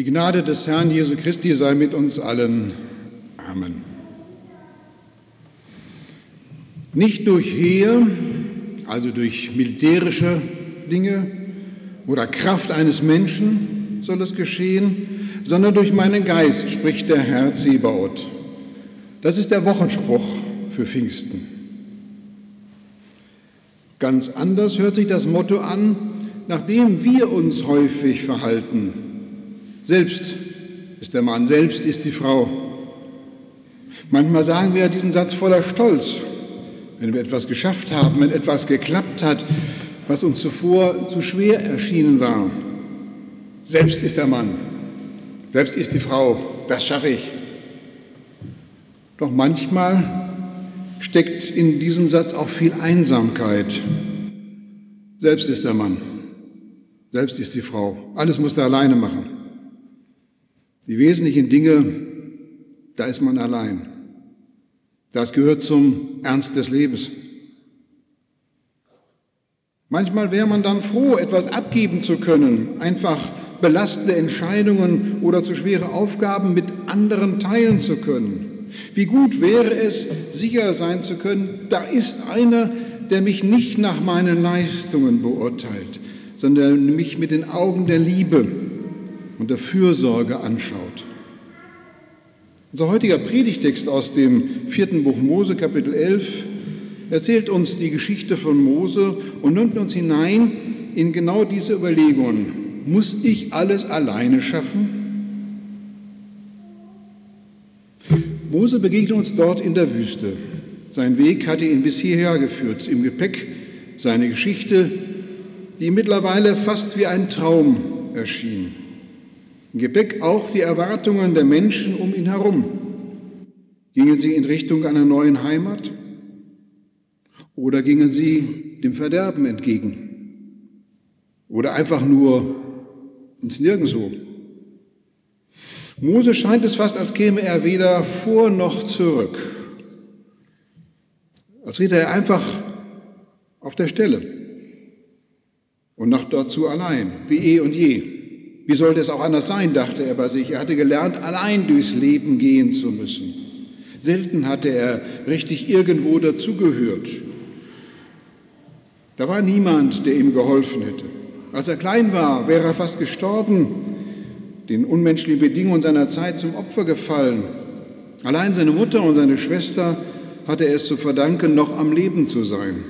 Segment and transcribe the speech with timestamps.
[0.00, 2.72] Die Gnade des Herrn Jesu Christi sei mit uns allen.
[3.36, 3.84] Amen.
[6.94, 8.06] Nicht durch Heer,
[8.86, 10.40] also durch militärische
[10.90, 11.26] Dinge
[12.06, 18.26] oder Kraft eines Menschen soll es geschehen, sondern durch meinen Geist, spricht der Herr Zebaoth.
[19.20, 20.24] Das ist der Wochenspruch
[20.70, 21.46] für Pfingsten.
[23.98, 25.94] Ganz anders hört sich das Motto an,
[26.48, 29.09] nachdem wir uns häufig verhalten.
[29.82, 30.34] Selbst
[31.00, 32.48] ist der Mann, selbst ist die Frau.
[34.10, 36.22] Manchmal sagen wir diesen Satz voller Stolz,
[36.98, 39.44] wenn wir etwas geschafft haben, wenn etwas geklappt hat,
[40.08, 42.50] was uns zuvor zu schwer erschienen war.
[43.62, 44.54] Selbst ist der Mann,
[45.48, 47.28] selbst ist die Frau, das schaffe ich.
[49.16, 50.28] Doch manchmal
[50.98, 53.78] steckt in diesem Satz auch viel Einsamkeit.
[55.18, 55.98] Selbst ist der Mann,
[57.12, 57.96] selbst ist die Frau.
[58.16, 59.39] Alles muss er alleine machen.
[60.90, 61.84] Die wesentlichen Dinge,
[62.96, 63.86] da ist man allein.
[65.12, 67.12] Das gehört zum Ernst des Lebens.
[69.88, 73.20] Manchmal wäre man dann froh, etwas abgeben zu können, einfach
[73.60, 78.66] belastende Entscheidungen oder zu schwere Aufgaben mit anderen teilen zu können.
[78.92, 82.68] Wie gut wäre es, sicher sein zu können, da ist einer,
[83.08, 86.00] der mich nicht nach meinen Leistungen beurteilt,
[86.34, 88.44] sondern mich mit den Augen der Liebe
[89.40, 91.06] und der Fürsorge anschaut.
[92.72, 96.44] Unser heutiger Predigtext aus dem vierten Buch Mose, Kapitel 11,
[97.10, 100.52] erzählt uns die Geschichte von Mose und nimmt uns hinein
[100.94, 102.82] in genau diese Überlegungen.
[102.84, 105.00] Muss ich alles alleine schaffen?
[108.52, 110.34] Mose begegnet uns dort in der Wüste.
[110.90, 113.46] Sein Weg hatte ihn bis hierher geführt, im Gepäck
[113.96, 114.90] seine Geschichte,
[115.80, 117.78] die mittlerweile fast wie ein Traum
[118.14, 118.89] erschien.
[119.72, 122.64] Im Gepäck auch die Erwartungen der Menschen um ihn herum.
[123.94, 125.90] Gingen sie in Richtung einer neuen Heimat
[127.54, 130.84] oder gingen sie dem Verderben entgegen
[131.48, 132.56] oder einfach nur
[133.42, 134.12] ins Nirgendwo?
[136.00, 139.36] Mose scheint es fast, als käme er weder vor noch zurück.
[141.64, 142.42] Als riet er einfach
[143.60, 144.22] auf der Stelle
[145.96, 148.19] und nach dazu allein, wie eh und je.
[148.70, 150.52] Wie sollte es auch anders sein, dachte er bei sich.
[150.52, 153.34] Er hatte gelernt, allein durchs Leben gehen zu müssen.
[153.98, 157.08] Selten hatte er richtig irgendwo dazugehört.
[159.16, 161.04] Da war niemand, der ihm geholfen hätte.
[161.52, 163.66] Als er klein war, wäre er fast gestorben,
[164.68, 167.42] den unmenschlichen Bedingungen seiner Zeit zum Opfer gefallen.
[168.22, 169.96] Allein seine Mutter und seine Schwester
[170.46, 172.84] hatte er es zu verdanken, noch am Leben zu sein.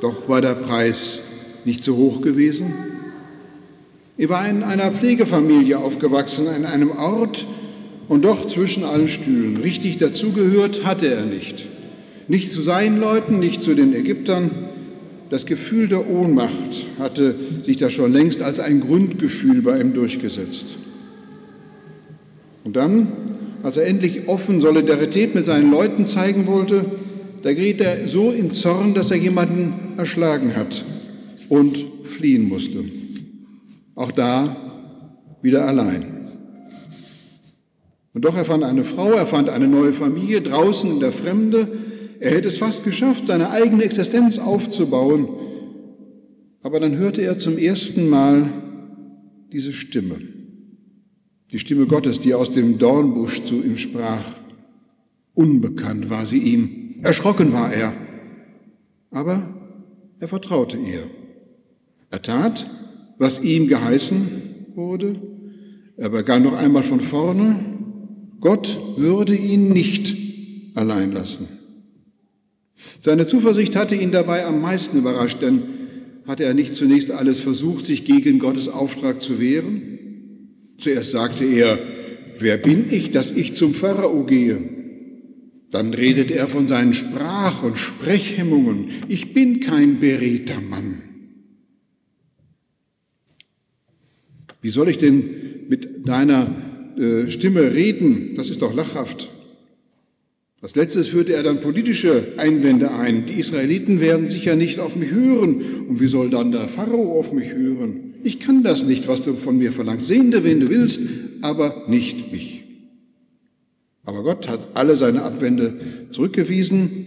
[0.00, 1.22] Doch war der Preis
[1.64, 2.72] nicht so hoch gewesen.
[4.18, 7.46] Er war in einer Pflegefamilie aufgewachsen, an einem Ort
[8.08, 9.58] und doch zwischen allen Stühlen.
[9.58, 11.68] Richtig dazugehört hatte er nicht.
[12.26, 14.50] Nicht zu seinen Leuten, nicht zu den Ägyptern,
[15.30, 20.76] das Gefühl der Ohnmacht hatte sich da schon längst als ein Grundgefühl bei ihm durchgesetzt.
[22.64, 23.12] Und dann,
[23.62, 26.84] als er endlich offen Solidarität mit seinen Leuten zeigen wollte,
[27.44, 30.82] da geriet er so in Zorn, dass er jemanden erschlagen hat
[31.48, 32.84] und fliehen musste.
[33.98, 34.56] Auch da
[35.42, 36.28] wieder allein.
[38.14, 41.66] Und doch er fand eine Frau, er fand eine neue Familie draußen in der Fremde,
[42.20, 45.28] er hätte es fast geschafft, seine eigene Existenz aufzubauen.
[46.62, 48.48] Aber dann hörte er zum ersten Mal
[49.52, 50.20] diese Stimme.
[51.50, 54.24] Die Stimme Gottes, die aus dem Dornbusch zu ihm sprach.
[55.34, 57.00] Unbekannt war sie ihm.
[57.02, 57.92] Erschrocken war er.
[59.10, 59.42] Aber
[60.20, 61.02] er vertraute ihr.
[62.10, 62.64] Er tat,
[63.18, 64.28] was ihm geheißen
[64.74, 65.16] wurde.
[65.96, 67.56] Er begann noch einmal von vorne.
[68.40, 70.16] Gott würde ihn nicht
[70.74, 71.48] allein lassen.
[73.00, 75.62] Seine Zuversicht hatte ihn dabei am meisten überrascht, denn
[76.26, 79.82] hatte er nicht zunächst alles versucht, sich gegen Gottes Auftrag zu wehren?
[80.78, 81.78] Zuerst sagte er,
[82.38, 84.62] wer bin ich, dass ich zum Pharao gehe?
[85.70, 88.88] Dann redete er von seinen Sprach- und Sprechhemmungen.
[89.08, 91.07] Ich bin kein beredter Mann.
[94.60, 95.24] Wie soll ich denn
[95.68, 96.54] mit deiner
[96.98, 98.34] äh, Stimme reden?
[98.36, 99.30] Das ist doch lachhaft.
[100.60, 103.26] Als letztes führte er dann politische Einwände ein.
[103.26, 105.62] Die Israeliten werden sicher nicht auf mich hören.
[105.88, 108.14] Und wie soll dann der Pharao auf mich hören?
[108.24, 110.08] Ich kann das nicht, was du von mir verlangst.
[110.08, 111.02] Sehende, wenn du willst,
[111.42, 112.64] aber nicht mich.
[114.04, 115.78] Aber Gott hat alle seine Abwände
[116.10, 117.06] zurückgewiesen.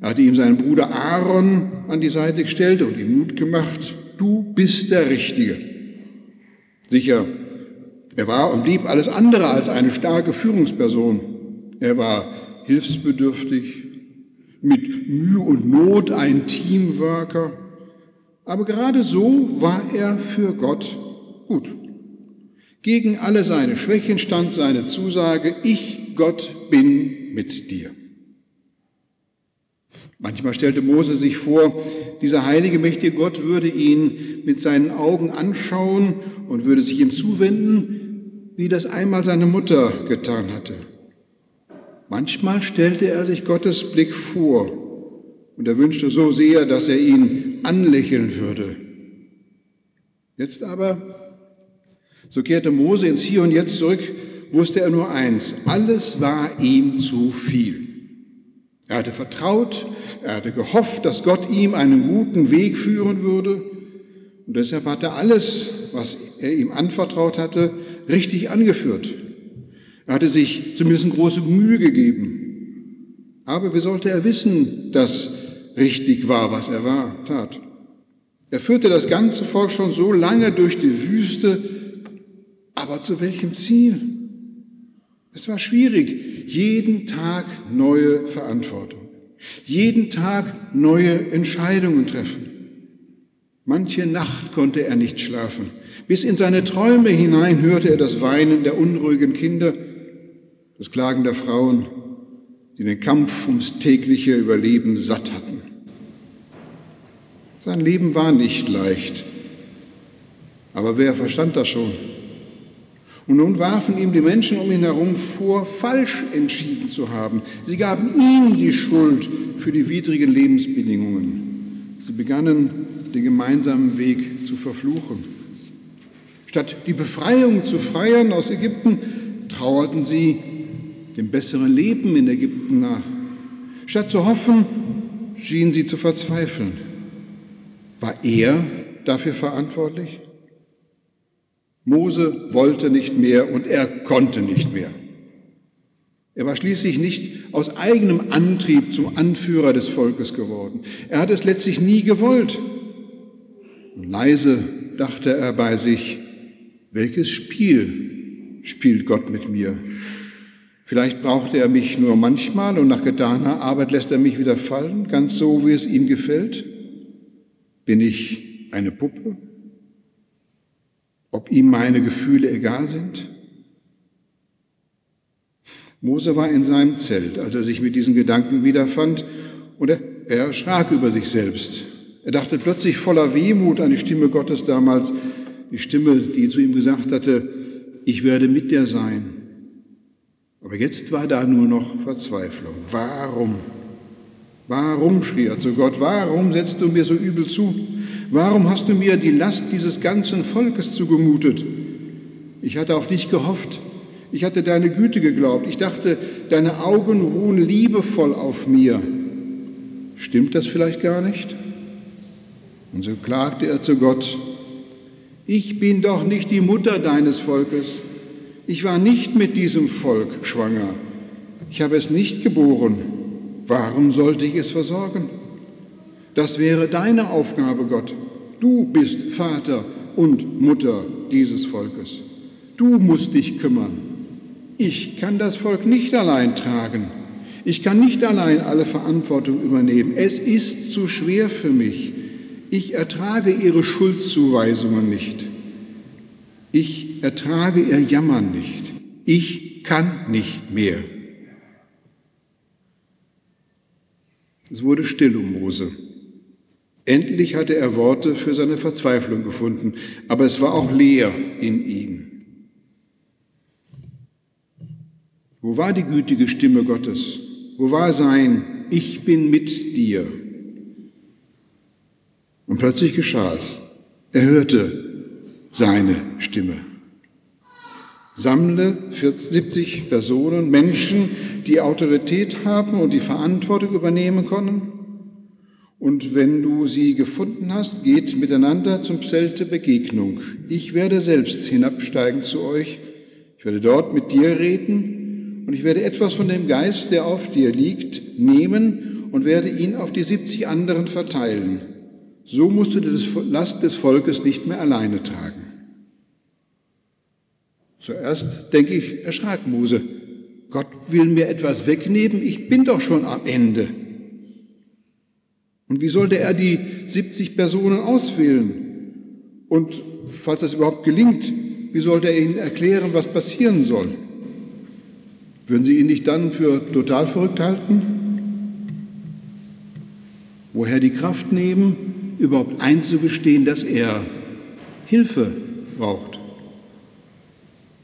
[0.00, 3.94] Er hatte ihm seinen Bruder Aaron an die Seite gestellt und ihm Mut gemacht.
[4.16, 5.75] Du bist der Richtige.
[6.88, 7.26] Sicher
[8.16, 11.20] Er war und blieb alles andere als eine starke Führungsperson.
[11.80, 12.26] Er war
[12.64, 13.84] hilfsbedürftig,
[14.62, 17.52] mit Mühe und Not ein Teamworker.
[18.44, 20.96] Aber gerade so war er für Gott
[21.46, 21.72] gut.
[22.82, 27.90] Gegen alle seine Schwächen stand seine Zusage, ich, Gott, bin mit dir.
[30.18, 31.82] Manchmal stellte Mose sich vor,
[32.22, 36.14] dieser heilige, mächtige Gott würde ihn mit seinen Augen anschauen
[36.48, 40.74] und würde sich ihm zuwenden, wie das einmal seine Mutter getan hatte.
[42.08, 44.72] Manchmal stellte er sich Gottes Blick vor
[45.56, 48.76] und er wünschte so sehr, dass er ihn anlächeln würde.
[50.38, 50.98] Jetzt aber,
[52.30, 54.00] so kehrte Mose ins Hier und Jetzt zurück,
[54.52, 57.85] wusste er nur eins, alles war ihm zu viel.
[58.88, 59.86] Er hatte vertraut,
[60.22, 63.62] er hatte gehofft, dass Gott ihm einen guten Weg führen würde
[64.46, 67.72] und deshalb hat er alles, was er ihm anvertraut hatte,
[68.08, 69.12] richtig angeführt.
[70.06, 73.42] Er hatte sich zumindest große Mühe gegeben.
[73.44, 75.30] Aber wie sollte er wissen, dass
[75.76, 77.60] richtig war, was er war, tat?
[78.50, 81.62] Er führte das ganze Volk schon so lange durch die Wüste,
[82.76, 84.00] aber zu welchem Ziel?
[85.36, 89.00] Es war schwierig, jeden Tag neue Verantwortung,
[89.66, 92.46] jeden Tag neue Entscheidungen treffen.
[93.66, 95.72] Manche Nacht konnte er nicht schlafen.
[96.08, 99.74] Bis in seine Träume hinein hörte er das Weinen der unruhigen Kinder
[100.78, 101.84] das Klagen der Frauen,
[102.78, 105.60] die den Kampf ums tägliche Überleben satt hatten.
[107.60, 109.22] Sein Leben war nicht leicht,
[110.72, 111.92] aber wer verstand das schon?
[113.26, 117.42] Und nun warfen ihm die Menschen um ihn herum vor, falsch entschieden zu haben.
[117.64, 119.28] Sie gaben ihm die Schuld
[119.58, 121.96] für die widrigen Lebensbedingungen.
[122.06, 125.24] Sie begannen, den gemeinsamen Weg zu verfluchen.
[126.46, 128.98] Statt die Befreiung zu feiern aus Ägypten,
[129.48, 130.38] trauerten sie
[131.16, 133.02] dem besseren Leben in Ägypten nach.
[133.86, 134.64] Statt zu hoffen,
[135.36, 136.72] schienen sie zu verzweifeln.
[138.00, 138.62] War er
[139.04, 140.20] dafür verantwortlich?
[141.86, 144.90] Mose wollte nicht mehr und er konnte nicht mehr.
[146.34, 150.80] Er war schließlich nicht aus eigenem Antrieb zum Anführer des Volkes geworden.
[151.08, 152.58] Er hat es letztlich nie gewollt.
[153.94, 154.58] Und leise
[154.98, 156.18] dachte er bei sich,
[156.90, 159.78] welches Spiel spielt Gott mit mir?
[160.84, 165.06] Vielleicht braucht er mich nur manchmal und nach getaner Arbeit lässt er mich wieder fallen,
[165.06, 166.64] ganz so, wie es ihm gefällt.
[167.84, 169.36] Bin ich eine Puppe?
[171.36, 173.28] Ob ihm meine Gefühle egal sind?
[176.00, 179.22] Mose war in seinem Zelt, als er sich mit diesen Gedanken wiederfand,
[179.78, 181.84] und er, er erschrak über sich selbst.
[182.24, 185.12] Er dachte plötzlich voller Wehmut an die Stimme Gottes damals,
[185.70, 187.46] die Stimme, die zu ihm gesagt hatte,
[188.06, 189.24] ich werde mit dir sein.
[190.62, 192.76] Aber jetzt war da nur noch Verzweiflung.
[192.90, 193.56] Warum?
[194.68, 197.74] Warum, schrie er zu Gott, warum setzt du mir so übel zu?
[198.30, 201.64] Warum hast du mir die Last dieses ganzen Volkes zugemutet?
[202.62, 203.80] Ich hatte auf dich gehofft.
[204.32, 205.66] Ich hatte deine Güte geglaubt.
[205.68, 206.18] Ich dachte,
[206.50, 209.00] deine Augen ruhen liebevoll auf mir.
[210.16, 211.54] Stimmt das vielleicht gar nicht?
[212.92, 214.36] Und so klagte er zu Gott,
[215.46, 218.00] ich bin doch nicht die Mutter deines Volkes.
[218.66, 220.94] Ich war nicht mit diesem Volk schwanger.
[221.70, 222.98] Ich habe es nicht geboren.
[223.66, 225.30] Warum sollte ich es versorgen?
[226.36, 228.14] Das wäre deine Aufgabe, Gott.
[228.60, 229.84] Du bist Vater
[230.16, 231.02] und Mutter
[231.32, 232.18] dieses Volkes.
[232.76, 233.98] Du musst dich kümmern.
[234.76, 237.06] Ich kann das Volk nicht allein tragen.
[237.64, 240.12] Ich kann nicht allein alle Verantwortung übernehmen.
[240.14, 242.12] Es ist zu schwer für mich.
[242.68, 245.46] Ich ertrage ihre Schuldzuweisungen nicht.
[246.70, 248.92] Ich ertrage ihr Jammern nicht.
[249.24, 251.02] Ich kann nicht mehr.
[254.70, 255.92] Es wurde still um Mose.
[257.06, 259.94] Endlich hatte er Worte für seine Verzweiflung gefunden,
[260.26, 262.26] aber es war auch leer in ihm.
[265.62, 267.38] Wo war die gütige Stimme Gottes?
[267.78, 270.26] Wo war sein Ich bin mit dir?
[272.66, 273.78] Und plötzlich geschah es.
[274.32, 275.24] Er hörte
[275.70, 276.84] seine Stimme.
[278.34, 281.30] Sammle 70 Personen, Menschen,
[281.66, 284.95] die Autorität haben und die Verantwortung übernehmen können.
[285.98, 290.40] Und wenn du sie gefunden hast, geht miteinander zum Zelt der Begegnung.
[290.68, 292.98] Ich werde selbst hinabsteigen zu euch.
[293.58, 297.50] Ich werde dort mit dir reden und ich werde etwas von dem Geist, der auf
[297.50, 301.80] dir liegt, nehmen und werde ihn auf die 70 anderen verteilen.
[302.44, 303.18] So musst du die
[303.50, 305.62] Last des Volkes nicht mehr alleine tragen.
[307.98, 310.02] Zuerst, denke ich, erschrak Mose.
[310.70, 313.88] Gott will mir etwas wegnehmen, ich bin doch schon am Ende.
[315.88, 318.72] Und wie sollte er die 70 Personen auswählen?
[319.68, 321.52] Und falls das überhaupt gelingt,
[321.92, 324.08] wie sollte er ihnen erklären, was passieren soll?
[325.66, 328.02] Würden sie ihn nicht dann für total verrückt halten?
[330.72, 334.24] Woher die Kraft nehmen, überhaupt einzugestehen, dass er
[335.06, 335.52] Hilfe
[335.98, 336.38] braucht?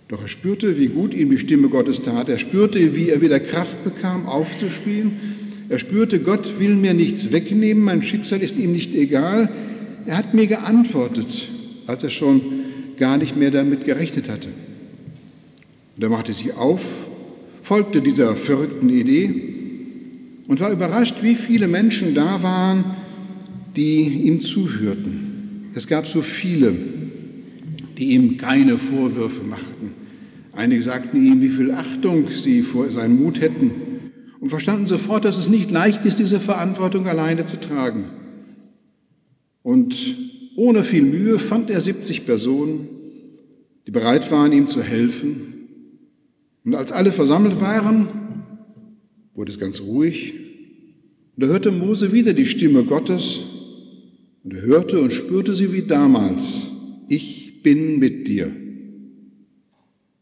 [0.09, 2.29] Doch er spürte, wie gut ihm die Stimme Gottes tat.
[2.29, 5.13] Er spürte, wie er wieder Kraft bekam, aufzuspielen.
[5.73, 9.49] Er spürte, Gott will mir nichts wegnehmen, mein Schicksal ist ihm nicht egal.
[10.05, 11.49] Er hat mir geantwortet,
[11.87, 12.43] als er schon
[12.99, 14.51] gar nicht mehr damit gerechnet hatte.
[15.97, 16.83] Und er machte sich auf
[17.63, 19.35] folgte dieser verrückten Idee
[20.47, 22.85] und war überrascht, wie viele Menschen da waren,
[23.75, 25.71] die ihm zuhörten.
[25.75, 26.75] Es gab so viele,
[27.97, 29.95] die ihm keine Vorwürfe machten.
[30.53, 33.92] Einige sagten ihm, wie viel Achtung sie vor seinem Mut hätten
[34.43, 38.07] und verstanden sofort, dass es nicht leicht ist, diese Verantwortung alleine zu tragen.
[39.63, 40.17] Und
[40.57, 42.89] ohne viel Mühe fand er 70 Personen,
[43.87, 45.69] die bereit waren, ihm zu helfen
[46.65, 48.09] und als alle versammelt waren,
[49.35, 50.35] wurde es ganz ruhig.
[51.37, 53.43] Und da hörte Mose wieder die Stimme Gottes
[54.43, 56.73] und er hörte und spürte sie wie damals.
[57.09, 58.51] Ich bin mit dir.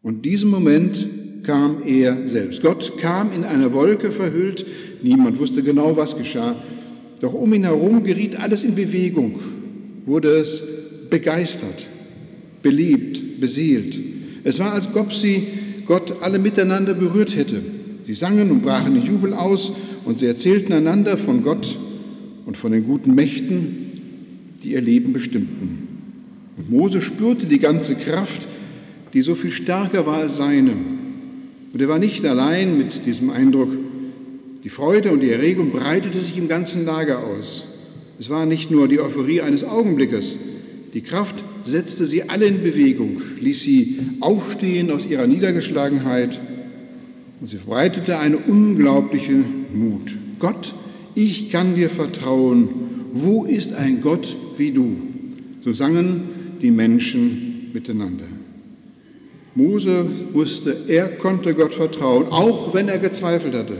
[0.02, 1.08] Und in diesem Moment
[1.42, 2.62] kam er selbst.
[2.62, 4.64] Gott kam in einer Wolke verhüllt.
[5.02, 6.54] Niemand wusste genau, was geschah.
[7.20, 9.40] Doch um ihn herum geriet alles in Bewegung,
[10.06, 10.62] wurde es
[11.10, 11.86] begeistert,
[12.62, 13.98] beliebt, beseelt.
[14.44, 15.46] Es war, als ob sie
[15.86, 17.60] Gott alle miteinander berührt hätte.
[18.04, 19.72] Sie sangen und brachen in Jubel aus
[20.04, 21.78] und sie erzählten einander von Gott
[22.46, 23.90] und von den guten Mächten,
[24.62, 25.88] die ihr Leben bestimmten.
[26.56, 28.48] Und Mose spürte die ganze Kraft,
[29.12, 30.72] die so viel stärker war als seine.
[31.72, 33.70] Und er war nicht allein mit diesem Eindruck.
[34.64, 37.64] Die Freude und die Erregung breitete sich im ganzen Lager aus.
[38.18, 40.36] Es war nicht nur die Euphorie eines Augenblickes,
[40.92, 46.40] die Kraft setzte sie alle in Bewegung, ließ sie aufstehen aus ihrer Niedergeschlagenheit
[47.40, 50.16] und sie verbreitete einen unglaublichen Mut.
[50.40, 50.74] Gott,
[51.14, 52.68] ich kann dir vertrauen.
[53.12, 54.96] Wo ist ein Gott wie du?
[55.60, 56.22] So sangen
[56.60, 58.26] die Menschen miteinander.
[59.54, 63.78] Mose wusste, er konnte Gott vertrauen, auch wenn er gezweifelt hatte.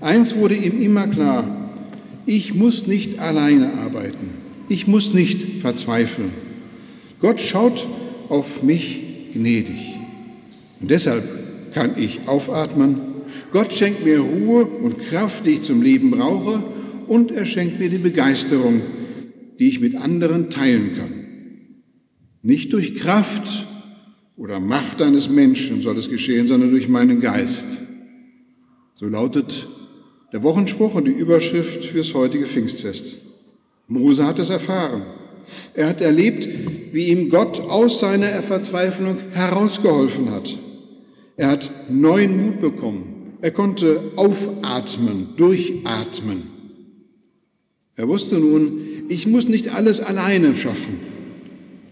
[0.00, 1.70] Eins wurde ihm immer klar,
[2.26, 4.30] ich muss nicht alleine arbeiten.
[4.68, 6.30] Ich muss nicht verzweifeln.
[7.18, 7.86] Gott schaut
[8.28, 9.96] auf mich gnädig.
[10.80, 11.24] Und deshalb
[11.74, 13.00] kann ich aufatmen.
[13.52, 16.62] Gott schenkt mir Ruhe und Kraft, die ich zum Leben brauche.
[17.08, 18.80] Und er schenkt mir die Begeisterung,
[19.58, 21.12] die ich mit anderen teilen kann.
[22.42, 23.66] Nicht durch Kraft
[24.40, 27.66] oder Macht eines Menschen soll es geschehen, sondern durch meinen Geist.
[28.94, 29.68] So lautet
[30.32, 33.16] der Wochenspruch und die Überschrift fürs heutige Pfingstfest.
[33.86, 35.02] Mose hat es erfahren.
[35.74, 36.48] Er hat erlebt,
[36.90, 40.56] wie ihm Gott aus seiner Verzweiflung herausgeholfen hat.
[41.36, 43.34] Er hat neuen Mut bekommen.
[43.42, 46.44] Er konnte aufatmen, durchatmen.
[47.94, 48.80] Er wusste nun,
[49.10, 50.98] ich muss nicht alles alleine schaffen.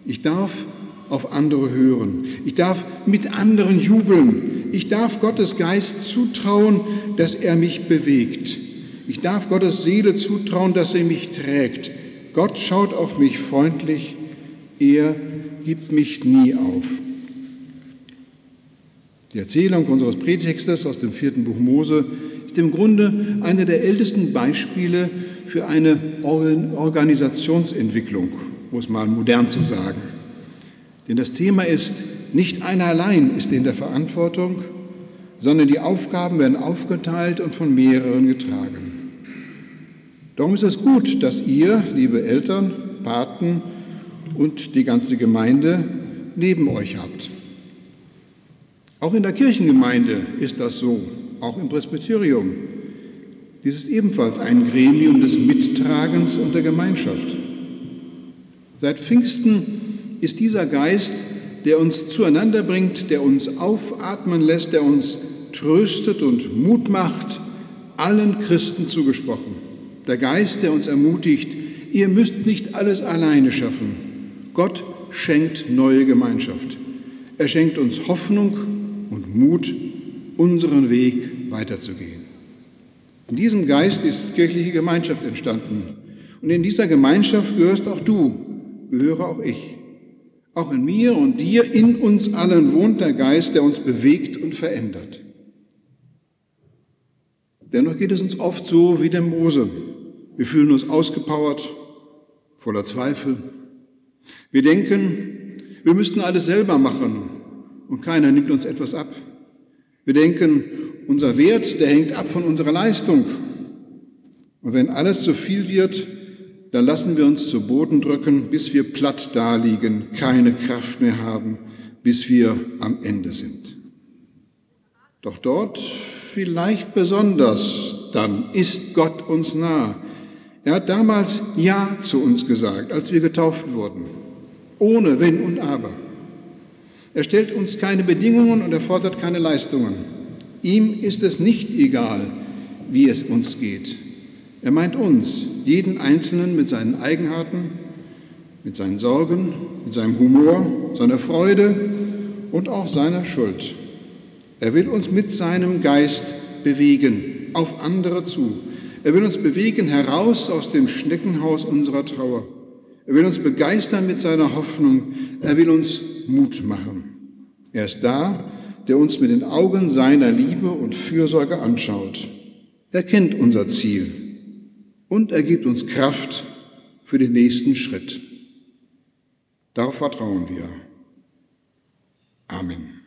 [0.06, 0.64] Ich darf
[1.10, 2.24] auf andere hören.
[2.44, 4.68] Ich darf mit anderen jubeln.
[4.72, 6.80] Ich darf Gottes Geist zutrauen,
[7.16, 8.58] dass er mich bewegt.
[9.06, 11.90] Ich darf Gottes Seele zutrauen, dass er mich trägt.
[12.34, 14.14] Gott schaut auf mich freundlich,
[14.78, 15.14] er
[15.64, 16.84] gibt mich nie auf.
[19.32, 22.04] Die Erzählung unseres Predigtextes aus dem vierten Buch Mose
[22.46, 25.10] ist im Grunde eine der ältesten Beispiele
[25.46, 28.28] für eine Organisationsentwicklung,
[28.70, 30.17] um es mal modern zu sagen.
[31.08, 34.62] Denn das Thema ist, nicht einer allein ist in der Verantwortung,
[35.40, 38.92] sondern die Aufgaben werden aufgeteilt und von mehreren getragen.
[40.36, 42.72] Darum ist es gut, dass ihr, liebe Eltern,
[43.02, 43.62] Paten
[44.36, 45.82] und die ganze Gemeinde
[46.36, 47.30] neben euch habt.
[49.00, 51.00] Auch in der Kirchengemeinde ist das so,
[51.40, 52.52] auch im Presbyterium.
[53.64, 57.36] Dies ist ebenfalls ein Gremium des Mittragens und der Gemeinschaft.
[58.80, 59.87] Seit Pfingsten
[60.20, 61.14] ist dieser Geist,
[61.64, 65.18] der uns zueinander bringt, der uns aufatmen lässt, der uns
[65.52, 67.40] tröstet und Mut macht,
[67.96, 69.68] allen Christen zugesprochen
[70.08, 71.54] der Geist, der uns ermutigt,
[71.92, 74.48] ihr müsst nicht alles alleine schaffen.
[74.54, 76.76] Gott schenkt neue Gemeinschaft.
[77.36, 78.56] Er schenkt uns Hoffnung
[79.10, 79.72] und Mut,
[80.36, 82.22] unseren Weg weiterzugehen.
[83.28, 85.82] In diesem Geist ist kirchliche Gemeinschaft entstanden.
[86.40, 88.34] Und in dieser Gemeinschaft gehörst auch du,
[88.90, 89.77] gehöre auch ich.
[90.58, 94.56] Auch in mir und dir, in uns allen wohnt der Geist, der uns bewegt und
[94.56, 95.20] verändert.
[97.60, 99.70] Dennoch geht es uns oft so wie dem Mose.
[100.36, 101.70] Wir fühlen uns ausgepowert,
[102.56, 103.36] voller Zweifel.
[104.50, 105.04] Wir denken,
[105.84, 107.30] wir müssten alles selber machen
[107.88, 109.14] und keiner nimmt uns etwas ab.
[110.04, 110.64] Wir denken,
[111.06, 113.24] unser Wert, der hängt ab von unserer Leistung.
[114.62, 116.04] Und wenn alles zu viel wird,
[116.70, 121.58] dann lassen wir uns zu Boden drücken, bis wir platt daliegen, keine Kraft mehr haben,
[122.02, 123.76] bis wir am Ende sind.
[125.22, 129.96] Doch dort, vielleicht besonders, dann ist Gott uns nah.
[130.64, 134.04] Er hat damals Ja zu uns gesagt, als wir getauft wurden,
[134.78, 135.90] ohne Wenn und Aber.
[137.14, 139.94] Er stellt uns keine Bedingungen und er fordert keine Leistungen.
[140.62, 142.20] Ihm ist es nicht egal,
[142.90, 143.96] wie es uns geht.
[144.62, 147.70] Er meint uns, jeden Einzelnen mit seinen Eigenarten,
[148.64, 149.52] mit seinen Sorgen,
[149.84, 151.74] mit seinem Humor, seiner Freude
[152.50, 153.74] und auch seiner Schuld.
[154.60, 156.34] Er will uns mit seinem Geist
[156.64, 158.54] bewegen, auf andere zu.
[159.04, 162.46] Er will uns bewegen heraus aus dem Schneckenhaus unserer Trauer.
[163.06, 165.12] Er will uns begeistern mit seiner Hoffnung.
[165.42, 167.04] Er will uns Mut machen.
[167.72, 168.42] Er ist da,
[168.88, 172.26] der uns mit den Augen seiner Liebe und Fürsorge anschaut.
[172.90, 174.27] Er kennt unser Ziel
[175.08, 176.44] und er gibt uns Kraft
[177.04, 178.20] für den nächsten Schritt.
[179.74, 180.68] Darauf vertrauen wir.
[182.48, 182.97] Amen.